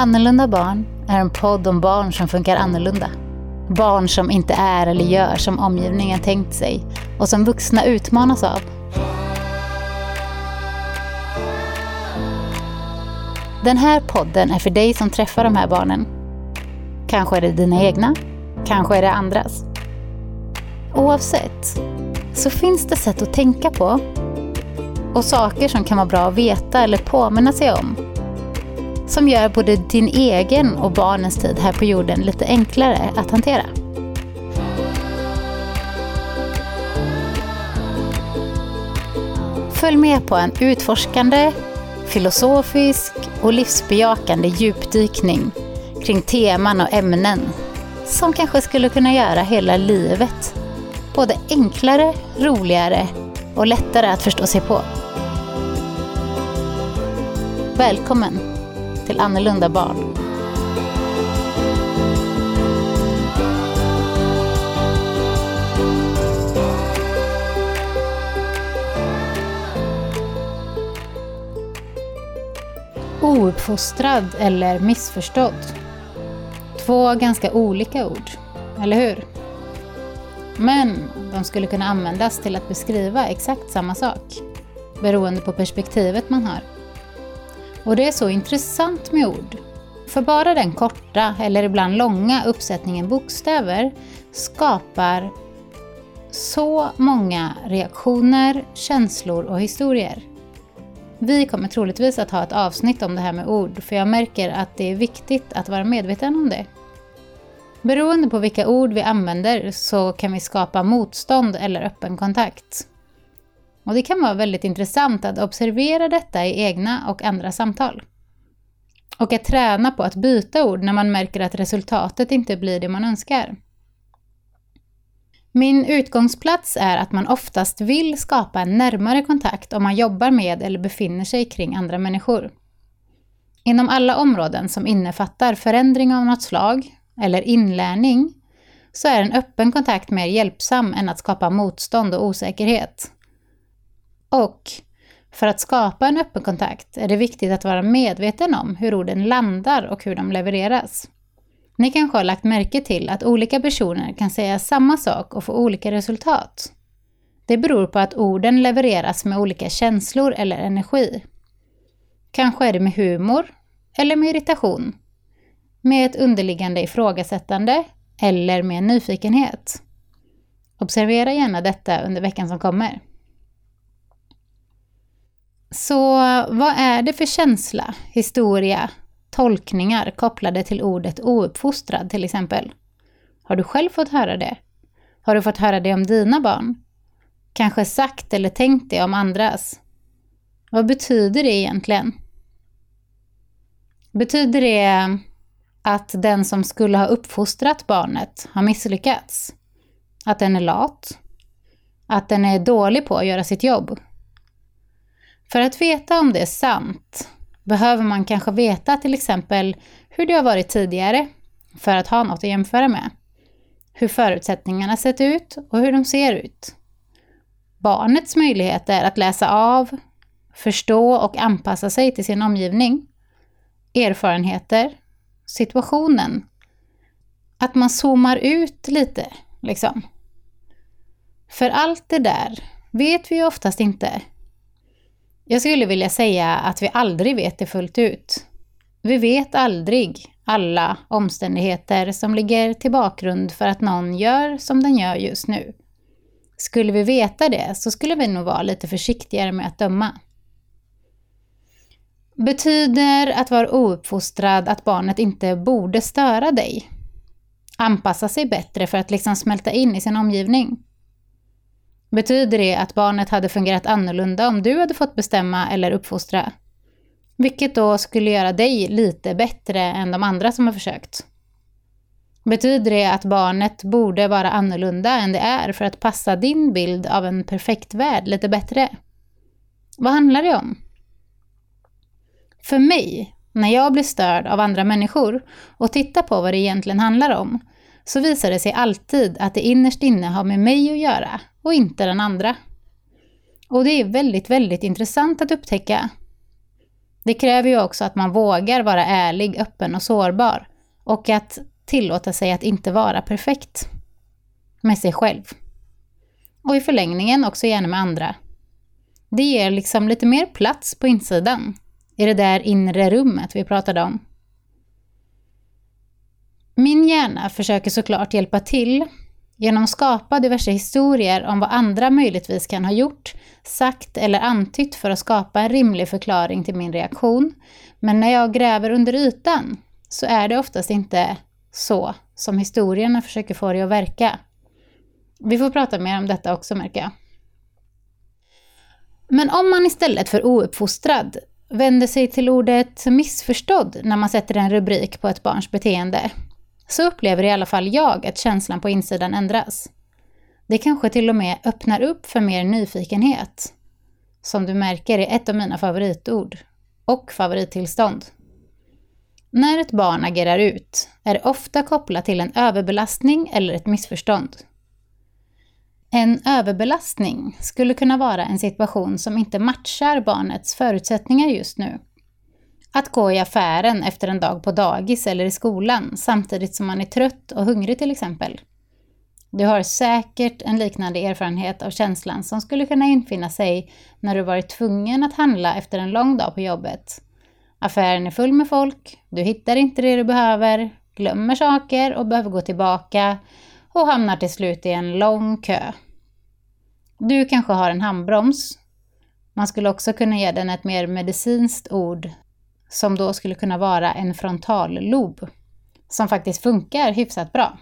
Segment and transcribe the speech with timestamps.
[0.00, 3.10] Annorlunda barn är en podd om barn som funkar annorlunda.
[3.68, 6.84] Barn som inte är eller gör som omgivningen tänkt sig
[7.18, 8.60] och som vuxna utmanas av.
[13.64, 16.06] Den här podden är för dig som träffar de här barnen.
[17.08, 18.14] Kanske är det dina egna,
[18.66, 19.64] kanske är det andras.
[20.94, 21.80] Oavsett
[22.34, 24.00] så finns det sätt att tänka på
[25.14, 27.96] och saker som kan vara bra att veta eller påminna sig om
[29.08, 33.64] som gör både din egen och barnens tid här på jorden lite enklare att hantera.
[39.72, 41.52] Följ med på en utforskande,
[42.06, 45.50] filosofisk och livsbejakande djupdykning
[46.04, 47.40] kring teman och ämnen
[48.06, 50.54] som kanske skulle kunna göra hela livet
[51.14, 53.06] både enklare, roligare
[53.54, 54.80] och lättare att förstå sig på.
[57.76, 58.57] Välkommen
[59.08, 60.14] till annorlunda barn.
[73.20, 75.52] Ouppfostrad eller missförstådd.
[76.86, 78.30] Två ganska olika ord,
[78.82, 79.24] eller hur?
[80.56, 84.22] Men de skulle kunna användas till att beskriva exakt samma sak,
[85.02, 86.77] beroende på perspektivet man har.
[87.84, 89.56] Och det är så intressant med ord.
[90.08, 93.92] För bara den korta, eller ibland långa, uppsättningen bokstäver
[94.32, 95.30] skapar
[96.30, 100.22] så många reaktioner, känslor och historier.
[101.18, 104.50] Vi kommer troligtvis att ha ett avsnitt om det här med ord, för jag märker
[104.50, 106.66] att det är viktigt att vara medveten om det.
[107.82, 112.86] Beroende på vilka ord vi använder så kan vi skapa motstånd eller öppen kontakt.
[113.88, 118.02] Och det kan vara väldigt intressant att observera detta i egna och andra samtal.
[119.18, 122.88] Och att träna på att byta ord när man märker att resultatet inte blir det
[122.88, 123.56] man önskar.
[125.52, 130.62] Min utgångsplats är att man oftast vill skapa en närmare kontakt om man jobbar med
[130.62, 132.50] eller befinner sig kring andra människor.
[133.64, 138.34] Inom alla områden som innefattar förändring av något slag eller inlärning
[138.92, 143.12] så är en öppen kontakt mer hjälpsam än att skapa motstånd och osäkerhet.
[144.28, 144.70] Och
[145.32, 149.24] för att skapa en öppen kontakt är det viktigt att vara medveten om hur orden
[149.24, 151.08] landar och hur de levereras.
[151.78, 155.52] Ni kanske har lagt märke till att olika personer kan säga samma sak och få
[155.52, 156.72] olika resultat.
[157.46, 161.24] Det beror på att orden levereras med olika känslor eller energi.
[162.30, 163.54] Kanske är det med humor
[163.98, 164.96] eller med irritation.
[165.80, 167.84] Med ett underliggande ifrågasättande
[168.22, 169.82] eller med nyfikenhet.
[170.78, 173.00] Observera gärna detta under veckan som kommer.
[175.70, 176.12] Så
[176.48, 178.90] vad är det för känsla, historia,
[179.30, 182.72] tolkningar kopplade till ordet ouppfostrad till exempel?
[183.42, 184.56] Har du själv fått höra det?
[185.22, 186.82] Har du fått höra det om dina barn?
[187.52, 189.80] Kanske sagt eller tänkt det om andras?
[190.70, 192.12] Vad betyder det egentligen?
[194.12, 195.18] Betyder det
[195.82, 199.54] att den som skulle ha uppfostrat barnet har misslyckats?
[200.24, 201.18] Att den är lat?
[202.06, 203.98] Att den är dålig på att göra sitt jobb?
[205.52, 207.28] För att veta om det är sant
[207.64, 209.76] behöver man kanske veta till exempel
[210.08, 211.28] hur det har varit tidigare
[211.78, 213.10] för att ha något att jämföra med.
[213.92, 216.74] Hur förutsättningarna sett ut och hur de ser ut.
[217.78, 219.88] Barnets möjligheter att läsa av,
[220.54, 223.06] förstå och anpassa sig till sin omgivning.
[223.94, 224.92] Erfarenheter,
[225.46, 226.46] situationen.
[227.58, 230.02] Att man zoomar ut lite, liksom.
[231.48, 234.22] För allt det där vet vi ju oftast inte
[235.48, 238.46] jag skulle vilja säga att vi aldrig vet det fullt ut.
[239.02, 244.96] Vi vet aldrig alla omständigheter som ligger till bakgrund för att någon gör som den
[244.96, 245.72] gör just nu.
[246.56, 250.18] Skulle vi veta det så skulle vi nog vara lite försiktigare med att döma.
[252.36, 256.90] Betyder att vara ouppfostrad att barnet inte borde störa dig?
[257.78, 260.87] Anpassa sig bättre för att liksom smälta in i sin omgivning?
[262.10, 266.52] Betyder det att barnet hade fungerat annorlunda om du hade fått bestämma eller uppfostra?
[267.36, 271.26] Vilket då skulle göra dig lite bättre än de andra som har försökt.
[272.44, 277.06] Betyder det att barnet borde vara annorlunda än det är för att passa din bild
[277.06, 278.88] av en perfekt värld lite bättre?
[279.98, 280.76] Vad handlar det om?
[282.62, 285.42] För mig, när jag blir störd av andra människor
[285.76, 287.60] och tittar på vad det egentligen handlar om,
[288.08, 291.74] så visar det sig alltid att det innerst inne har med mig att göra och
[291.74, 292.56] inte den andra.
[293.68, 296.08] Och det är väldigt, väldigt intressant att upptäcka.
[297.24, 300.68] Det kräver ju också att man vågar vara ärlig, öppen och sårbar.
[301.04, 303.88] Och att tillåta sig att inte vara perfekt.
[304.80, 305.42] Med sig själv.
[306.62, 308.34] Och i förlängningen också gärna med andra.
[309.28, 311.74] Det ger liksom lite mer plats på insidan.
[312.16, 314.18] I det där inre rummet vi pratade om.
[316.80, 319.04] Min hjärna försöker såklart hjälpa till
[319.56, 323.34] genom att skapa diverse historier om vad andra möjligtvis kan ha gjort,
[323.64, 327.54] sagt eller antytt för att skapa en rimlig förklaring till min reaktion.
[328.00, 329.76] Men när jag gräver under ytan
[330.08, 331.36] så är det oftast inte
[331.72, 334.38] så som historierna försöker få det att verka.
[335.38, 337.10] Vi får prata mer om detta också märker jag.
[339.28, 341.36] Men om man istället för ouppfostrad
[341.68, 346.30] vänder sig till ordet missförstådd när man sätter en rubrik på ett barns beteende,
[346.88, 349.88] så upplever i alla fall jag att känslan på insidan ändras.
[350.66, 353.74] Det kanske till och med öppnar upp för mer nyfikenhet.
[354.42, 356.58] Som du märker är ett av mina favoritord.
[357.04, 358.24] Och favorittillstånd.
[359.50, 364.56] När ett barn agerar ut är det ofta kopplat till en överbelastning eller ett missförstånd.
[366.10, 371.98] En överbelastning skulle kunna vara en situation som inte matchar barnets förutsättningar just nu.
[372.92, 377.00] Att gå i affären efter en dag på dagis eller i skolan samtidigt som man
[377.00, 378.60] är trött och hungrig till exempel.
[379.50, 384.42] Du har säkert en liknande erfarenhet av känslan som skulle kunna infinna sig när du
[384.42, 387.22] varit tvungen att handla efter en lång dag på jobbet.
[387.78, 392.50] Affären är full med folk, du hittar inte det du behöver, glömmer saker och behöver
[392.50, 393.38] gå tillbaka
[393.88, 395.92] och hamnar till slut i en lång kö.
[397.18, 398.78] Du kanske har en handbroms.
[399.54, 402.30] Man skulle också kunna ge den ett mer medicinskt ord
[402.88, 405.50] som då skulle kunna vara en frontallob,
[406.08, 407.78] som faktiskt funkar hyfsat bra.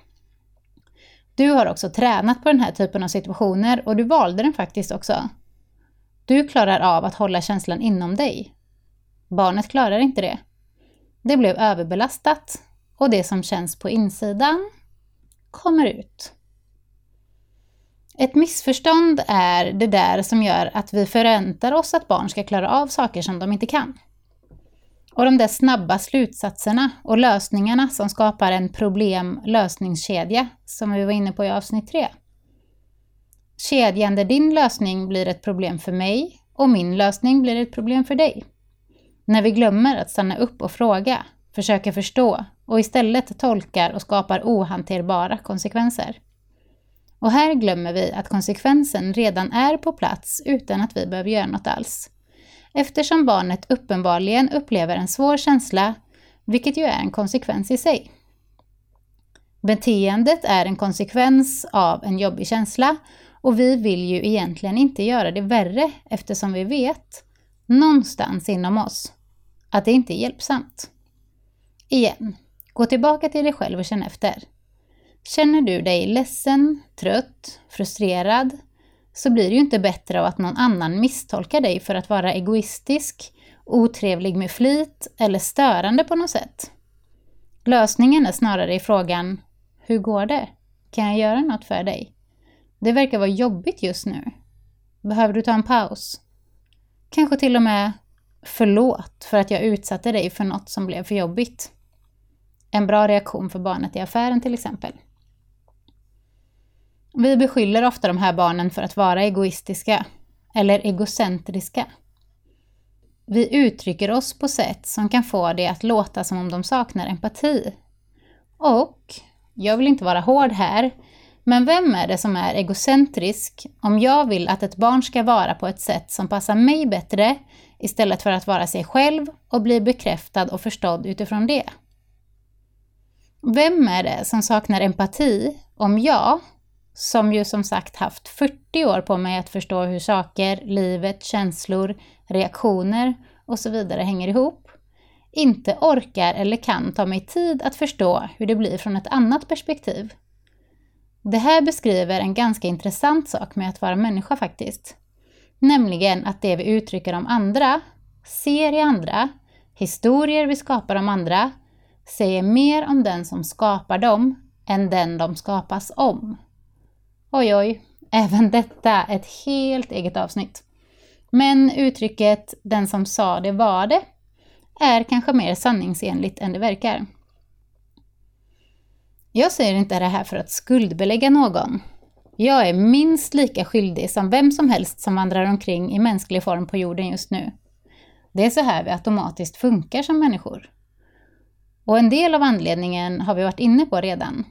[1.34, 4.92] Du har också tränat på den här typen av situationer och du valde den faktiskt
[4.92, 5.28] också.
[6.24, 8.54] Du klarar av att hålla känslan inom dig.
[9.28, 10.38] Barnet klarar inte det.
[11.22, 12.62] Det blev överbelastat
[12.96, 14.70] och det som känns på insidan
[15.50, 16.32] kommer ut.
[18.18, 22.70] Ett missförstånd är det där som gör att vi förväntar oss att barn ska klara
[22.70, 23.98] av saker som de inte kan.
[25.16, 31.32] Och de där snabba slutsatserna och lösningarna som skapar en problem-lösningskedja, som vi var inne
[31.32, 32.08] på i avsnitt 3.
[33.56, 38.04] Kedjan där din lösning blir ett problem för mig och min lösning blir ett problem
[38.04, 38.44] för dig.
[39.24, 44.40] När vi glömmer att stanna upp och fråga, försöka förstå och istället tolkar och skapar
[44.44, 46.18] ohanterbara konsekvenser.
[47.18, 51.46] Och här glömmer vi att konsekvensen redan är på plats utan att vi behöver göra
[51.46, 52.10] något alls
[52.76, 55.94] eftersom barnet uppenbarligen upplever en svår känsla,
[56.44, 58.10] vilket ju är en konsekvens i sig.
[59.60, 62.96] Beteendet är en konsekvens av en jobbig känsla
[63.40, 67.24] och vi vill ju egentligen inte göra det värre eftersom vi vet,
[67.66, 69.12] någonstans inom oss,
[69.70, 70.90] att det inte är hjälpsamt.
[71.88, 72.36] Igen,
[72.72, 74.42] gå tillbaka till dig själv och känn efter.
[75.22, 78.50] Känner du dig ledsen, trött, frustrerad,
[79.16, 82.32] så blir det ju inte bättre av att någon annan misstolkar dig för att vara
[82.32, 83.32] egoistisk,
[83.64, 86.70] otrevlig med flit eller störande på något sätt.
[87.64, 89.40] Lösningen är snarare i frågan
[89.78, 90.48] Hur går det?
[90.90, 92.12] Kan jag göra något för dig?
[92.78, 94.24] Det verkar vara jobbigt just nu.
[95.00, 96.20] Behöver du ta en paus?
[97.10, 97.92] Kanske till och med
[98.42, 101.72] Förlåt för att jag utsatte dig för något som blev för jobbigt.
[102.70, 104.92] En bra reaktion för barnet i affären till exempel.
[107.18, 110.04] Vi beskyller ofta de här barnen för att vara egoistiska
[110.54, 111.86] eller egocentriska.
[113.26, 117.06] Vi uttrycker oss på sätt som kan få det att låta som om de saknar
[117.06, 117.72] empati.
[118.58, 119.14] Och,
[119.54, 120.90] jag vill inte vara hård här,
[121.44, 125.54] men vem är det som är egocentrisk om jag vill att ett barn ska vara
[125.54, 127.36] på ett sätt som passar mig bättre
[127.78, 131.64] istället för att vara sig själv och bli bekräftad och förstådd utifrån det?
[133.54, 136.40] Vem är det som saknar empati om jag,
[136.98, 141.94] som ju som sagt haft 40 år på mig att förstå hur saker, livet, känslor,
[142.26, 143.14] reaktioner
[143.46, 144.68] och så vidare hänger ihop,
[145.32, 149.48] inte orkar eller kan ta mig tid att förstå hur det blir från ett annat
[149.48, 150.14] perspektiv.
[151.22, 154.96] Det här beskriver en ganska intressant sak med att vara människa faktiskt.
[155.58, 157.80] Nämligen att det vi uttrycker om andra,
[158.24, 159.28] ser i andra,
[159.74, 161.50] historier vi skapar om andra,
[162.08, 164.34] säger mer om den som skapar dem
[164.66, 166.36] än den de skapas om.
[167.30, 170.62] Oj, oj, även detta ett helt eget avsnitt.
[171.30, 174.00] Men uttrycket ”den som sa det var det”
[174.80, 177.06] är kanske mer sanningsenligt än det verkar.
[179.32, 181.82] Jag säger inte det här för att skuldbelägga någon.
[182.36, 186.66] Jag är minst lika skyldig som vem som helst som vandrar omkring i mänsklig form
[186.66, 187.52] på jorden just nu.
[188.32, 190.70] Det är så här vi automatiskt funkar som människor.
[191.84, 194.44] Och en del av anledningen har vi varit inne på redan.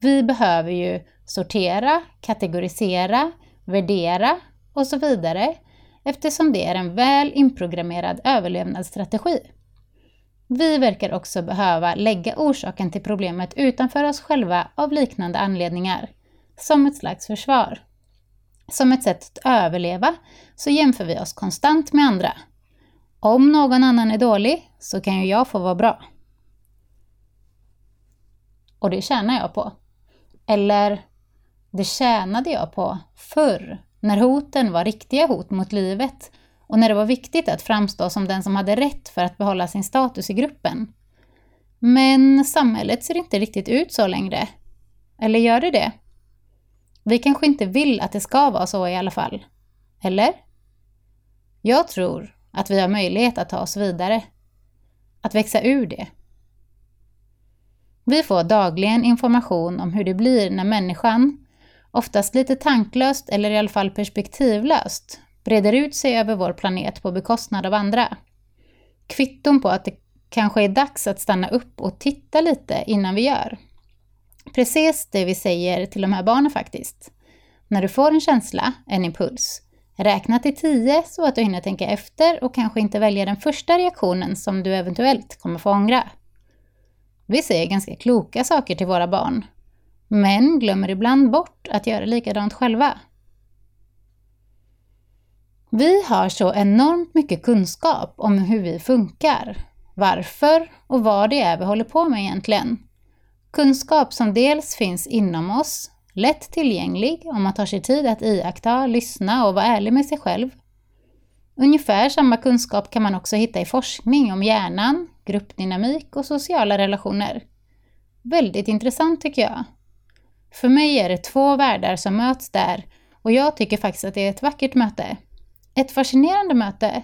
[0.00, 3.32] Vi behöver ju sortera, kategorisera,
[3.64, 4.40] värdera
[4.72, 5.54] och så vidare
[6.04, 9.40] eftersom det är en väl inprogrammerad överlevnadsstrategi.
[10.46, 16.10] Vi verkar också behöva lägga orsaken till problemet utanför oss själva av liknande anledningar,
[16.56, 17.82] som ett slags försvar.
[18.72, 20.14] Som ett sätt att överleva
[20.56, 22.32] så jämför vi oss konstant med andra.
[23.20, 26.02] Om någon annan är dålig så kan ju jag få vara bra.
[28.78, 29.72] Och det tjänar jag på.
[30.48, 31.02] Eller,
[31.70, 36.30] det tjänade jag på förr, när hoten var riktiga hot mot livet
[36.66, 39.68] och när det var viktigt att framstå som den som hade rätt för att behålla
[39.68, 40.92] sin status i gruppen.
[41.78, 44.48] Men samhället ser inte riktigt ut så längre.
[45.22, 45.92] Eller gör det det?
[47.04, 49.44] Vi kanske inte vill att det ska vara så i alla fall.
[50.02, 50.32] Eller?
[51.62, 54.22] Jag tror att vi har möjlighet att ta oss vidare.
[55.20, 56.06] Att växa ur det.
[58.10, 61.46] Vi får dagligen information om hur det blir när människan,
[61.90, 67.12] oftast lite tanklöst eller i alla fall perspektivlöst, breder ut sig över vår planet på
[67.12, 68.16] bekostnad av andra.
[69.06, 69.94] Kvitton på att det
[70.28, 73.58] kanske är dags att stanna upp och titta lite innan vi gör.
[74.54, 77.10] Precis det vi säger till de här barnen faktiskt.
[77.68, 79.62] När du får en känsla, en impuls,
[79.96, 83.78] räkna till tio så att du hinner tänka efter och kanske inte välja den första
[83.78, 86.04] reaktionen som du eventuellt kommer få ångra.
[87.30, 89.44] Vi säger ganska kloka saker till våra barn,
[90.08, 92.98] men glömmer ibland bort att göra likadant själva.
[95.70, 99.56] Vi har så enormt mycket kunskap om hur vi funkar,
[99.94, 102.78] varför och vad det är vi håller på med egentligen.
[103.50, 108.86] Kunskap som dels finns inom oss, lätt tillgänglig om man tar sig tid att iaktta,
[108.86, 110.50] lyssna och vara ärlig med sig själv.
[111.56, 117.42] Ungefär samma kunskap kan man också hitta i forskning om hjärnan, gruppdynamik och sociala relationer.
[118.22, 119.64] Väldigt intressant tycker jag.
[120.52, 122.84] För mig är det två världar som möts där
[123.22, 125.16] och jag tycker faktiskt att det är ett vackert möte.
[125.74, 127.02] Ett fascinerande möte.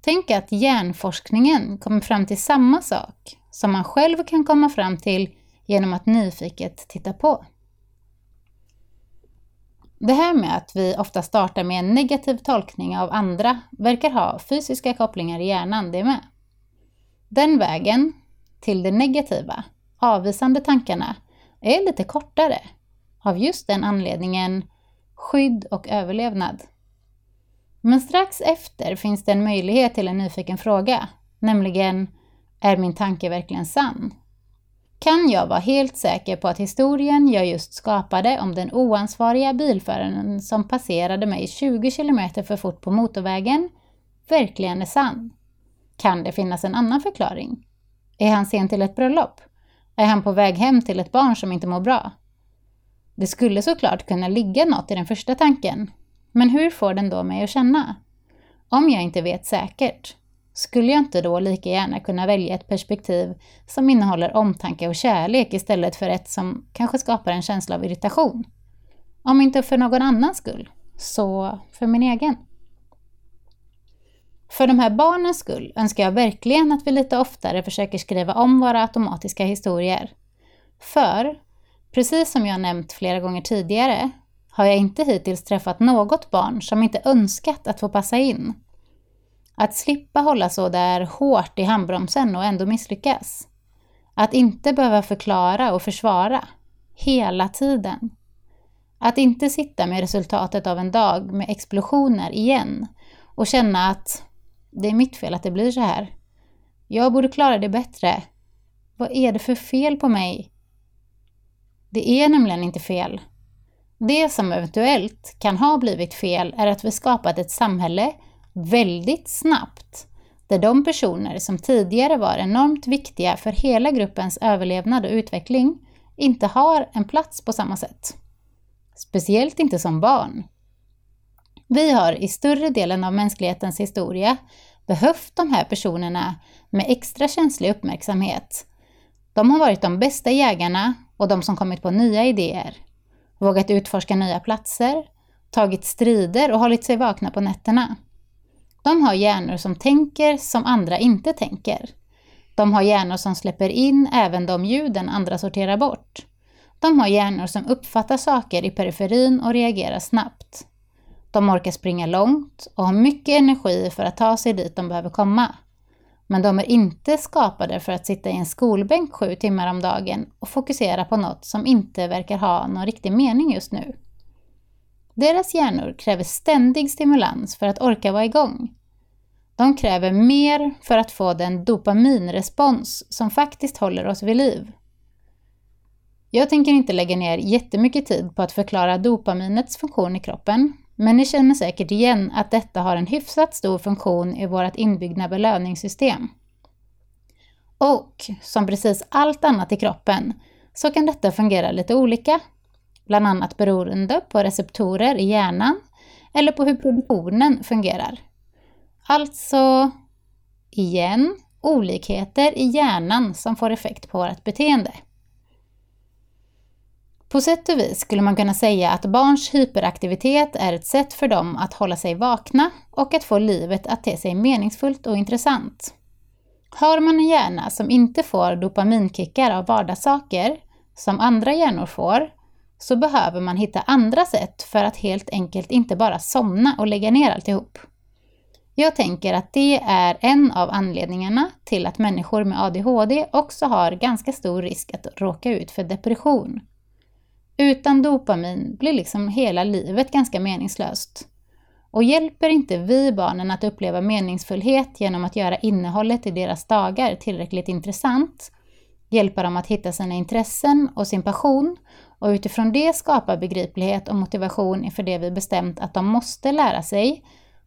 [0.00, 5.30] Tänk att hjärnforskningen kommer fram till samma sak som man själv kan komma fram till
[5.66, 7.44] genom att nyfiket titta på.
[9.98, 14.38] Det här med att vi ofta startar med en negativ tolkning av andra verkar ha
[14.38, 16.20] fysiska kopplingar i hjärnan det med.
[17.36, 18.12] Den vägen
[18.60, 19.64] till det negativa,
[19.98, 21.16] avvisande tankarna,
[21.60, 22.58] är lite kortare
[23.22, 24.64] av just den anledningen
[25.14, 26.62] skydd och överlevnad.
[27.80, 32.08] Men strax efter finns det en möjlighet till en nyfiken fråga, nämligen
[32.60, 34.14] är min tanke verkligen sann?
[34.98, 40.40] Kan jag vara helt säker på att historien jag just skapade om den oansvariga bilföraren
[40.40, 43.70] som passerade mig 20 km för fort på motorvägen
[44.28, 45.35] verkligen är sann?
[45.96, 47.66] Kan det finnas en annan förklaring?
[48.18, 49.40] Är han sen till ett bröllop?
[49.96, 52.10] Är han på väg hem till ett barn som inte mår bra?
[53.14, 55.90] Det skulle såklart kunna ligga något i den första tanken,
[56.32, 57.96] men hur får den då mig att känna?
[58.68, 60.16] Om jag inte vet säkert,
[60.52, 63.34] skulle jag inte då lika gärna kunna välja ett perspektiv
[63.66, 68.44] som innehåller omtanke och kärlek istället för ett som kanske skapar en känsla av irritation?
[69.22, 72.36] Om inte för någon annans skull, så för min egen.
[74.48, 78.60] För de här barnens skull önskar jag verkligen att vi lite oftare försöker skriva om
[78.60, 80.12] våra automatiska historier.
[80.80, 81.38] För,
[81.92, 84.10] precis som jag nämnt flera gånger tidigare,
[84.50, 88.54] har jag inte hittills träffat något barn som inte önskat att få passa in.
[89.54, 93.48] Att slippa hålla så där hårt i handbromsen och ändå misslyckas.
[94.14, 96.44] Att inte behöva förklara och försvara.
[96.94, 98.10] Hela tiden.
[98.98, 102.86] Att inte sitta med resultatet av en dag med explosioner igen
[103.24, 104.22] och känna att
[104.76, 106.14] det är mitt fel att det blir så här.
[106.88, 108.22] Jag borde klara det bättre.
[108.96, 110.52] Vad är det för fel på mig?
[111.90, 113.20] Det är nämligen inte fel.
[113.98, 118.12] Det som eventuellt kan ha blivit fel är att vi skapat ett samhälle
[118.52, 120.06] väldigt snabbt
[120.46, 125.78] där de personer som tidigare var enormt viktiga för hela gruppens överlevnad och utveckling
[126.16, 128.16] inte har en plats på samma sätt.
[128.94, 130.44] Speciellt inte som barn.
[131.68, 134.36] Vi har i större delen av mänsklighetens historia
[134.86, 136.34] behövt de här personerna
[136.70, 138.66] med extra känslig uppmärksamhet.
[139.32, 142.76] De har varit de bästa jägarna och de som kommit på nya idéer,
[143.38, 145.04] vågat utforska nya platser,
[145.50, 147.96] tagit strider och hållit sig vakna på nätterna.
[148.82, 151.90] De har hjärnor som tänker som andra inte tänker.
[152.54, 156.26] De har hjärnor som släpper in även de ljuden andra sorterar bort.
[156.80, 160.66] De har hjärnor som uppfattar saker i periferin och reagerar snabbt.
[161.36, 165.10] De orkar springa långt och har mycket energi för att ta sig dit de behöver
[165.10, 165.54] komma.
[166.26, 170.30] Men de är inte skapade för att sitta i en skolbänk sju timmar om dagen
[170.38, 173.96] och fokusera på något som inte verkar ha någon riktig mening just nu.
[175.14, 178.74] Deras hjärnor kräver ständig stimulans för att orka vara igång.
[179.56, 184.72] De kräver mer för att få den dopaminrespons som faktiskt håller oss vid liv.
[186.30, 191.16] Jag tänker inte lägga ner jättemycket tid på att förklara dopaminets funktion i kroppen, men
[191.16, 196.28] ni känner säkert igen att detta har en hyfsat stor funktion i vårt inbyggda belöningssystem.
[197.78, 200.32] Och som precis allt annat i kroppen
[200.74, 202.40] så kan detta fungera lite olika,
[203.06, 205.80] bland annat beroende på receptorer i hjärnan
[206.34, 208.18] eller på hur produktionen fungerar.
[209.06, 209.90] Alltså,
[210.70, 214.92] igen, olikheter i hjärnan som får effekt på vårt beteende.
[217.36, 221.28] På sätt och vis skulle man kunna säga att barns hyperaktivitet är ett sätt för
[221.28, 225.94] dem att hålla sig vakna och att få livet att te sig meningsfullt och intressant.
[226.70, 230.56] Har man en hjärna som inte får dopaminkickar av vardagssaker,
[230.94, 232.30] som andra hjärnor får,
[232.78, 237.10] så behöver man hitta andra sätt för att helt enkelt inte bara somna och lägga
[237.10, 237.78] ner alltihop.
[238.74, 243.92] Jag tänker att det är en av anledningarna till att människor med ADHD också har
[243.92, 246.60] ganska stor risk att råka ut för depression.
[247.56, 251.28] Utan dopamin blir liksom hela livet ganska meningslöst.
[251.90, 257.14] Och hjälper inte vi barnen att uppleva meningsfullhet genom att göra innehållet i deras dagar
[257.14, 258.52] tillräckligt intressant,
[259.10, 261.76] hjälpa dem att hitta sina intressen och sin passion
[262.18, 266.82] och utifrån det skapa begriplighet och motivation inför det vi bestämt att de måste lära
[266.82, 267.24] sig,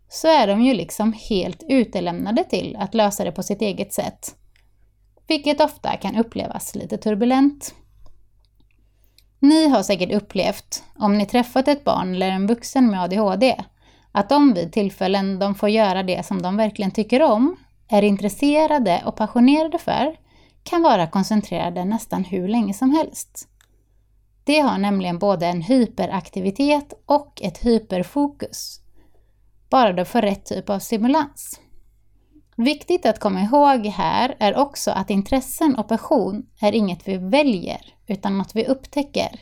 [0.10, 4.36] så är de ju liksom helt utelämnade till att lösa det på sitt eget sätt.
[5.28, 7.76] Vilket ofta kan upplevas lite turbulent.
[9.40, 13.56] Ni har säkert upplevt, om ni träffat ett barn eller en vuxen med ADHD,
[14.12, 17.56] att de vid tillfällen de får göra det som de verkligen tycker om,
[17.88, 20.16] är intresserade och passionerade för,
[20.64, 23.48] kan vara koncentrerade nästan hur länge som helst.
[24.44, 28.80] Det har nämligen både en hyperaktivitet och ett hyperfokus.
[29.70, 31.60] Bara de får rätt typ av stimulans.
[32.60, 37.82] Viktigt att komma ihåg här är också att intressen och passion är inget vi väljer,
[38.08, 39.40] utan något vi upptäcker.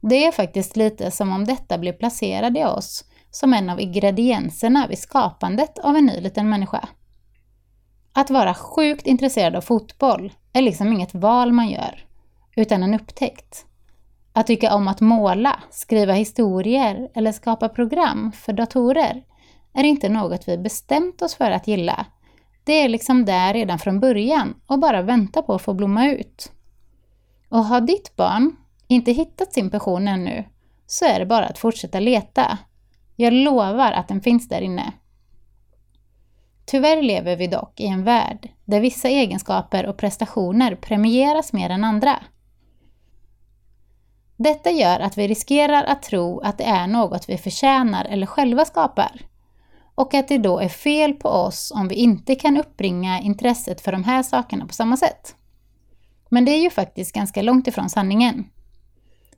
[0.00, 4.86] Det är faktiskt lite som om detta blir placerat i oss som en av ingredienserna
[4.88, 6.88] vid skapandet av en ny liten människa.
[8.12, 12.06] Att vara sjukt intresserad av fotboll är liksom inget val man gör,
[12.56, 13.66] utan en upptäckt.
[14.32, 19.22] Att tycka om att måla, skriva historier eller skapa program för datorer
[19.74, 22.06] är inte något vi bestämt oss för att gilla.
[22.64, 26.52] Det är liksom där redan från början och bara vänta på att få blomma ut.
[27.48, 28.56] Och har ditt barn
[28.88, 30.44] inte hittat sin passion ännu,
[30.86, 32.58] så är det bara att fortsätta leta.
[33.16, 34.92] Jag lovar att den finns där inne.
[36.66, 41.84] Tyvärr lever vi dock i en värld där vissa egenskaper och prestationer premieras mer än
[41.84, 42.22] andra.
[44.36, 48.64] Detta gör att vi riskerar att tro att det är något vi förtjänar eller själva
[48.64, 49.27] skapar.
[49.98, 53.92] Och att det då är fel på oss om vi inte kan uppbringa intresset för
[53.92, 55.34] de här sakerna på samma sätt.
[56.28, 58.44] Men det är ju faktiskt ganska långt ifrån sanningen.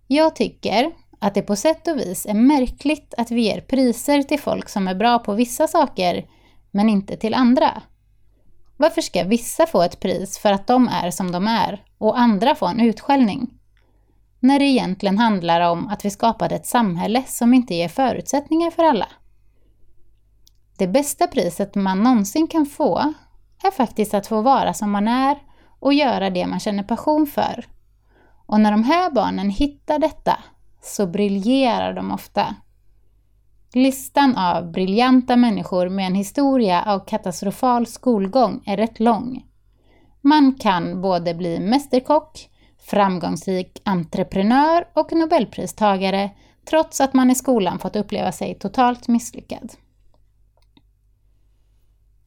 [0.06, 4.40] Jag tycker att det på sätt och vis är märkligt att vi ger priser till
[4.40, 6.26] folk som är bra på vissa saker,
[6.70, 7.82] men inte till andra.
[8.76, 12.54] Varför ska vissa få ett pris för att de är som de är och andra
[12.54, 13.50] få en utskällning?
[14.40, 18.84] När det egentligen handlar om att vi skapade ett samhälle som inte ger förutsättningar för
[18.84, 19.08] alla.
[20.80, 23.14] Det bästa priset man någonsin kan få
[23.64, 25.38] är faktiskt att få vara som man är
[25.80, 27.66] och göra det man känner passion för.
[28.46, 30.38] Och när de här barnen hittar detta
[30.82, 32.54] så briljerar de ofta.
[33.74, 39.44] Listan av briljanta människor med en historia av katastrofal skolgång är rätt lång.
[40.20, 42.48] Man kan både bli mästerkock,
[42.90, 46.30] framgångsrik entreprenör och nobelpristagare
[46.70, 49.72] trots att man i skolan fått uppleva sig totalt misslyckad.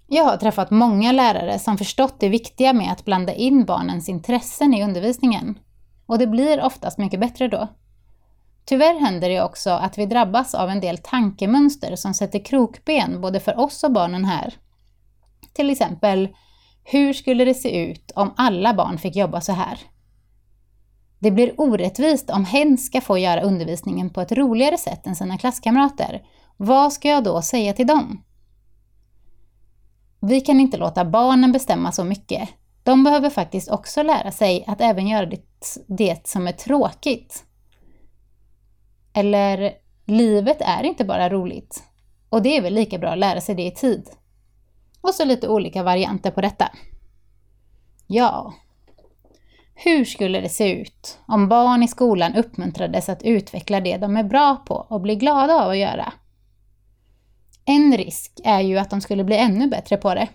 [0.07, 4.73] Jag har träffat många lärare som förstått det viktiga med att blanda in barnens intressen
[4.73, 5.59] i undervisningen.
[6.05, 7.67] Och det blir oftast mycket bättre då.
[8.65, 13.39] Tyvärr händer det också att vi drabbas av en del tankemönster som sätter krokben både
[13.39, 14.53] för oss och barnen här.
[15.53, 16.29] Till exempel,
[16.83, 19.79] hur skulle det se ut om alla barn fick jobba så här?
[21.19, 25.37] Det blir orättvist om hen ska få göra undervisningen på ett roligare sätt än sina
[25.37, 26.21] klasskamrater.
[26.57, 28.23] Vad ska jag då säga till dem?
[30.25, 32.49] Vi kan inte låta barnen bestämma så mycket.
[32.83, 35.41] De behöver faktiskt också lära sig att även göra det,
[35.87, 37.43] det som är tråkigt.
[39.13, 39.73] Eller
[40.05, 41.83] livet är inte bara roligt.
[42.29, 44.09] Och det är väl lika bra att lära sig det i tid.
[45.01, 46.71] Och så lite olika varianter på detta.
[48.07, 48.53] Ja,
[49.75, 54.23] hur skulle det se ut om barn i skolan uppmuntrades att utveckla det de är
[54.23, 56.13] bra på och blir glada av att göra?
[57.65, 60.29] En risk är ju att de skulle bli ännu bättre på det.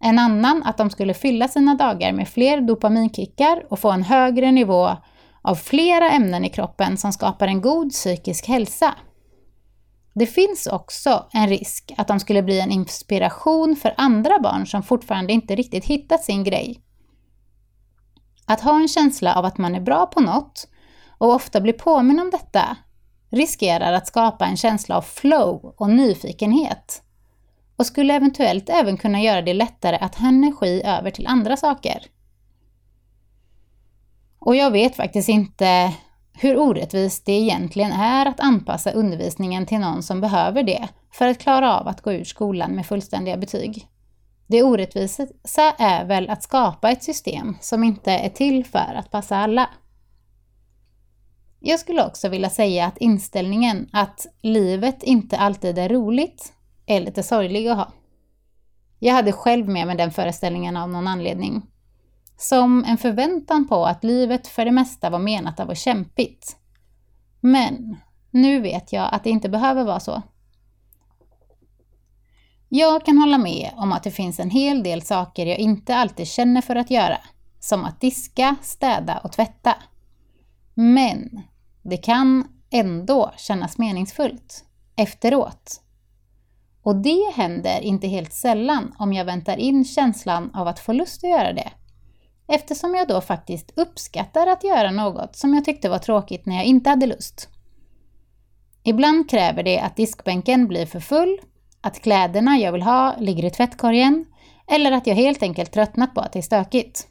[0.00, 4.52] En annan att de skulle fylla sina dagar med fler dopaminkickar och få en högre
[4.52, 4.96] nivå
[5.42, 8.94] av flera ämnen i kroppen som skapar en god psykisk hälsa.
[10.14, 14.82] Det finns också en risk att de skulle bli en inspiration för andra barn som
[14.82, 16.80] fortfarande inte riktigt hittat sin grej.
[18.46, 20.68] Att ha en känsla av att man är bra på något
[21.18, 22.76] och ofta bli påminn om detta
[23.30, 27.02] riskerar att skapa en känsla av flow och nyfikenhet
[27.76, 32.02] och skulle eventuellt även kunna göra det lättare att ha energi över till andra saker.
[34.38, 35.92] Och jag vet faktiskt inte
[36.32, 41.38] hur orättvist det egentligen är att anpassa undervisningen till någon som behöver det för att
[41.38, 43.88] klara av att gå ur skolan med fullständiga betyg.
[44.46, 49.36] Det orättvisa är väl att skapa ett system som inte är till för att passa
[49.36, 49.68] alla.
[51.68, 56.52] Jag skulle också vilja säga att inställningen att livet inte alltid är roligt
[56.86, 57.92] är lite sorglig att ha.
[58.98, 61.62] Jag hade själv med mig den föreställningen av någon anledning.
[62.36, 66.56] Som en förväntan på att livet för det mesta var menat att vara kämpigt.
[67.40, 67.96] Men
[68.30, 70.22] nu vet jag att det inte behöver vara så.
[72.68, 76.28] Jag kan hålla med om att det finns en hel del saker jag inte alltid
[76.28, 77.18] känner för att göra,
[77.60, 79.74] som att diska, städa och tvätta.
[80.74, 81.42] Men
[81.88, 84.64] det kan ändå kännas meningsfullt
[84.96, 85.80] efteråt.
[86.82, 91.24] Och det händer inte helt sällan om jag väntar in känslan av att få lust
[91.24, 91.70] att göra det.
[92.48, 96.64] Eftersom jag då faktiskt uppskattar att göra något som jag tyckte var tråkigt när jag
[96.64, 97.48] inte hade lust.
[98.82, 101.40] Ibland kräver det att diskbänken blir för full,
[101.80, 104.24] att kläderna jag vill ha ligger i tvättkorgen
[104.66, 107.08] eller att jag helt enkelt tröttnat på att det är stökigt.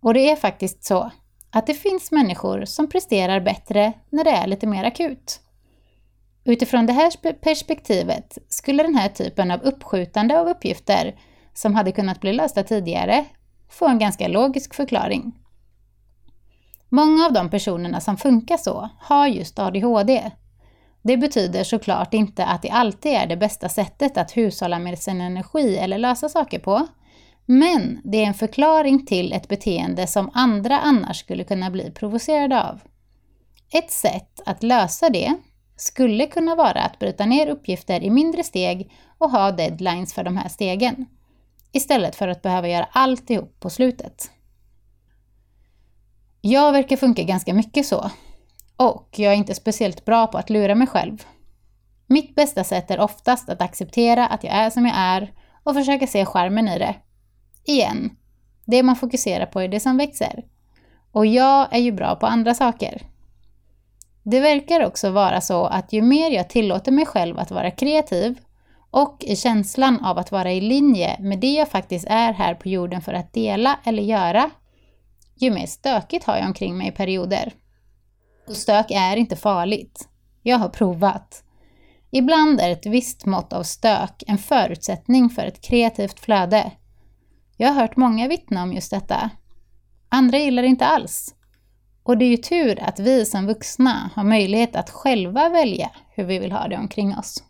[0.00, 1.10] Och det är faktiskt så
[1.50, 5.40] att det finns människor som presterar bättre när det är lite mer akut.
[6.44, 11.16] Utifrån det här perspektivet skulle den här typen av uppskjutande av uppgifter
[11.54, 13.24] som hade kunnat bli lösta tidigare
[13.70, 15.32] få en ganska logisk förklaring.
[16.88, 20.30] Många av de personerna som funkar så har just ADHD.
[21.02, 25.20] Det betyder såklart inte att det alltid är det bästa sättet att hushålla med sin
[25.20, 26.86] energi eller lösa saker på,
[27.50, 32.62] men det är en förklaring till ett beteende som andra annars skulle kunna bli provocerade
[32.62, 32.80] av.
[33.72, 35.34] Ett sätt att lösa det
[35.76, 40.36] skulle kunna vara att bryta ner uppgifter i mindre steg och ha deadlines för de
[40.36, 41.06] här stegen,
[41.72, 44.30] istället för att behöva göra alltihop på slutet.
[46.40, 48.10] Jag verkar funka ganska mycket så,
[48.76, 51.24] och jag är inte speciellt bra på att lura mig själv.
[52.06, 55.32] Mitt bästa sätt är oftast att acceptera att jag är som jag är
[55.62, 56.94] och försöka se skärmen i det.
[57.64, 58.16] Igen,
[58.64, 60.44] det man fokuserar på är det som växer.
[61.12, 63.02] Och jag är ju bra på andra saker.
[64.22, 68.38] Det verkar också vara så att ju mer jag tillåter mig själv att vara kreativ
[68.90, 72.68] och i känslan av att vara i linje med det jag faktiskt är här på
[72.68, 74.50] jorden för att dela eller göra,
[75.36, 77.52] ju mer stökigt har jag omkring mig i perioder.
[78.48, 80.08] Och stök är inte farligt.
[80.42, 81.44] Jag har provat.
[82.10, 86.72] Ibland är ett visst mått av stök en förutsättning för ett kreativt flöde.
[87.60, 89.30] Jag har hört många vittna om just detta.
[90.08, 91.34] Andra gillar det inte alls.
[92.02, 96.24] Och det är ju tur att vi som vuxna har möjlighet att själva välja hur
[96.24, 97.44] vi vill ha det omkring oss.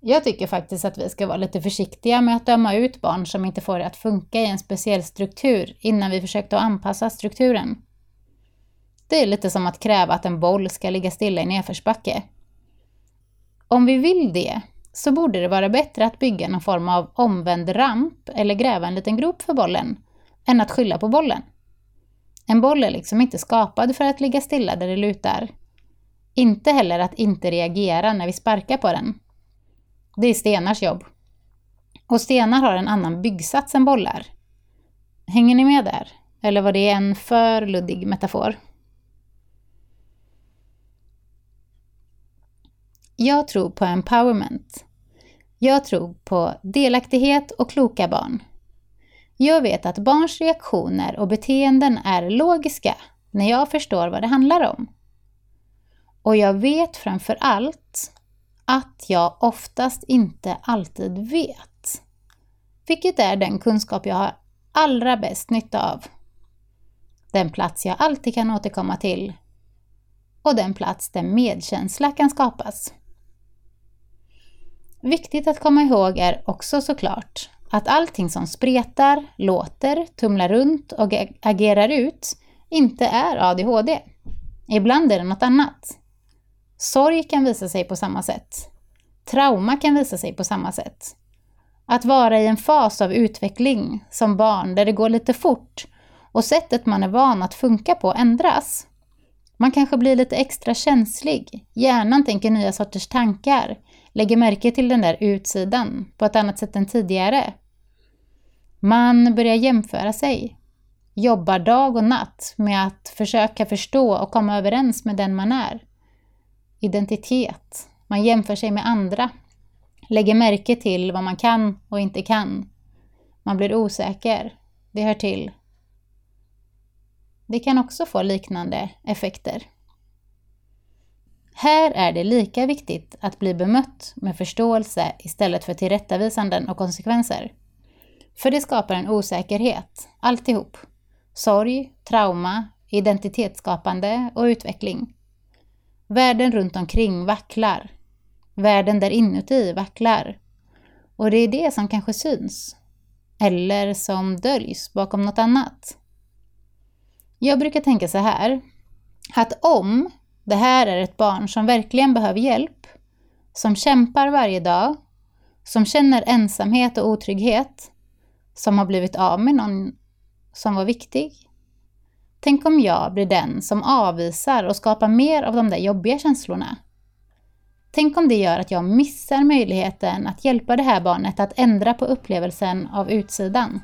[0.00, 3.44] Jag tycker faktiskt att vi ska vara lite försiktiga med att döma ut barn som
[3.44, 7.82] inte får det att funka i en speciell struktur innan vi försökt att anpassa strukturen.
[9.08, 12.22] Det är lite som att kräva att en boll ska ligga stilla i nedförsbacke.
[13.68, 14.60] Om vi vill det
[14.92, 18.94] så borde det vara bättre att bygga någon form av omvänd ramp eller gräva en
[18.94, 19.96] liten grop för bollen
[20.46, 21.42] än att skylla på bollen.
[22.46, 25.48] En boll är liksom inte skapad för att ligga stilla där det lutar.
[26.34, 29.14] Inte heller att inte reagera när vi sparkar på den.
[30.16, 31.04] Det är stenars jobb.
[32.06, 34.26] Och stenar har en annan byggsats än bollar.
[35.26, 36.08] Hänger ni med där?
[36.42, 38.56] Eller var det en för luddig metafor?
[43.22, 44.84] Jag tror på empowerment.
[45.58, 48.42] Jag tror på delaktighet och kloka barn.
[49.36, 52.96] Jag vet att barns reaktioner och beteenden är logiska
[53.30, 54.90] när jag förstår vad det handlar om.
[56.22, 58.12] Och jag vet framför allt
[58.64, 62.02] att jag oftast inte alltid vet.
[62.86, 64.36] Vilket är den kunskap jag har
[64.72, 66.04] allra bäst nytta av.
[67.32, 69.32] Den plats jag alltid kan återkomma till.
[70.42, 72.94] och den plats där medkänsla kan skapas.
[75.02, 81.12] Viktigt att komma ihåg är också såklart att allting som spretar, låter, tumlar runt och
[81.42, 82.36] agerar ut
[82.68, 84.02] inte är ADHD.
[84.68, 85.98] Ibland är det något annat.
[86.76, 88.70] Sorg kan visa sig på samma sätt.
[89.24, 91.16] Trauma kan visa sig på samma sätt.
[91.86, 95.86] Att vara i en fas av utveckling som barn där det går lite fort
[96.32, 98.86] och sättet man är van att funka på ändras.
[99.56, 103.78] Man kanske blir lite extra känslig, hjärnan tänker nya sorters tankar,
[104.12, 107.54] lägger märke till den där utsidan på ett annat sätt än tidigare.
[108.80, 110.56] Man börjar jämföra sig,
[111.14, 115.84] jobbar dag och natt med att försöka förstå och komma överens med den man är.
[116.80, 119.30] Identitet, man jämför sig med andra,
[120.08, 122.70] lägger märke till vad man kan och inte kan.
[123.42, 124.54] Man blir osäker,
[124.90, 125.50] det hör till.
[127.46, 129.62] Det kan också få liknande effekter.
[131.62, 137.52] Här är det lika viktigt att bli bemött med förståelse istället för tillrättavisanden och konsekvenser.
[138.36, 140.76] För det skapar en osäkerhet, alltihop.
[141.34, 145.14] Sorg, trauma, identitetsskapande och utveckling.
[146.06, 147.90] Världen runt omkring vacklar.
[148.54, 150.38] Världen där inuti vacklar.
[151.16, 152.76] Och det är det som kanske syns.
[153.40, 155.98] Eller som döljs bakom något annat.
[157.38, 158.60] Jag brukar tänka så här,
[159.34, 160.10] att om
[160.44, 162.86] det här är ett barn som verkligen behöver hjälp,
[163.52, 164.96] som kämpar varje dag,
[165.64, 167.90] som känner ensamhet och otrygghet,
[168.54, 169.92] som har blivit av med någon
[170.52, 171.32] som var viktig.
[172.40, 176.76] Tänk om jag blir den som avvisar och skapar mer av de där jobbiga känslorna.
[177.92, 181.94] Tänk om det gör att jag missar möjligheten att hjälpa det här barnet att ändra
[181.94, 183.80] på upplevelsen av utsidan.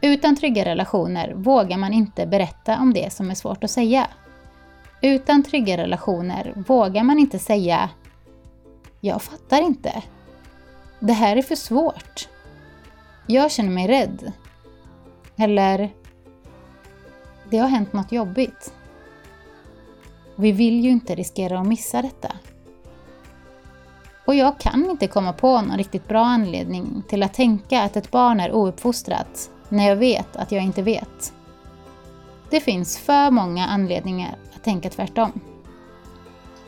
[0.00, 4.06] Utan trygga relationer vågar man inte berätta om det som är svårt att säga.
[5.00, 7.90] Utan trygga relationer vågar man inte säga
[9.00, 10.02] ”Jag fattar inte.
[11.00, 12.28] Det här är för svårt.
[13.26, 14.32] Jag känner mig rädd.
[15.36, 15.90] Eller
[17.50, 18.72] Det har hänt något jobbigt.
[20.36, 22.32] Vi vill ju inte riskera att missa detta.
[24.26, 28.10] Och jag kan inte komma på någon riktigt bra anledning till att tänka att ett
[28.10, 31.32] barn är ouppfostrat när jag vet att jag inte vet.
[32.50, 35.40] Det finns för många anledningar att tänka tvärtom.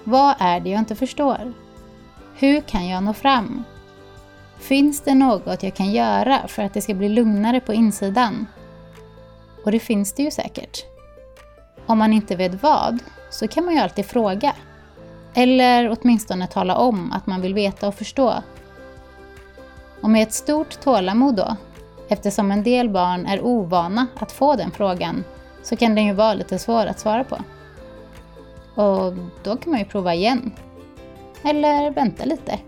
[0.04, 1.52] Vad är det jag inte förstår?
[2.34, 3.64] Hur kan jag nå fram?
[4.58, 8.46] Finns det något jag kan göra för att det ska bli lugnare på insidan?
[9.64, 10.84] Och det finns det ju säkert.
[11.86, 12.98] Om man inte vet vad,
[13.30, 14.54] så kan man ju alltid fråga.
[15.34, 18.34] Eller åtminstone tala om att man vill veta och förstå.
[20.00, 21.56] Och med ett stort tålamod då,
[22.08, 25.24] eftersom en del barn är ovana att få den frågan,
[25.68, 27.38] så kan den ju vara lite svår att svara på.
[28.82, 30.52] Och då kan man ju prova igen.
[31.42, 32.58] Eller vänta lite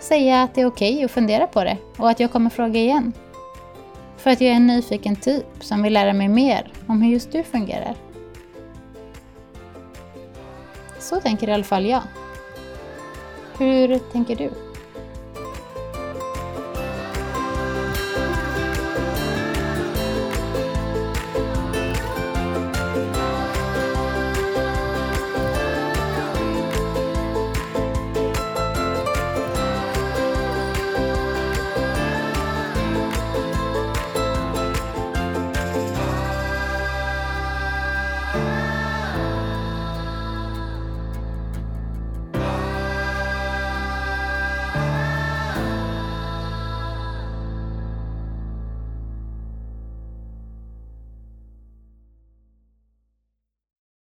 [0.00, 2.80] säga att det är okej okay att fundera på det och att jag kommer fråga
[2.80, 3.12] igen.
[4.16, 7.32] För att jag är en nyfiken typ som vill lära mig mer om hur just
[7.32, 7.94] du fungerar.
[10.98, 12.02] Så tänker i alla fall jag.
[13.58, 14.50] Hur tänker du?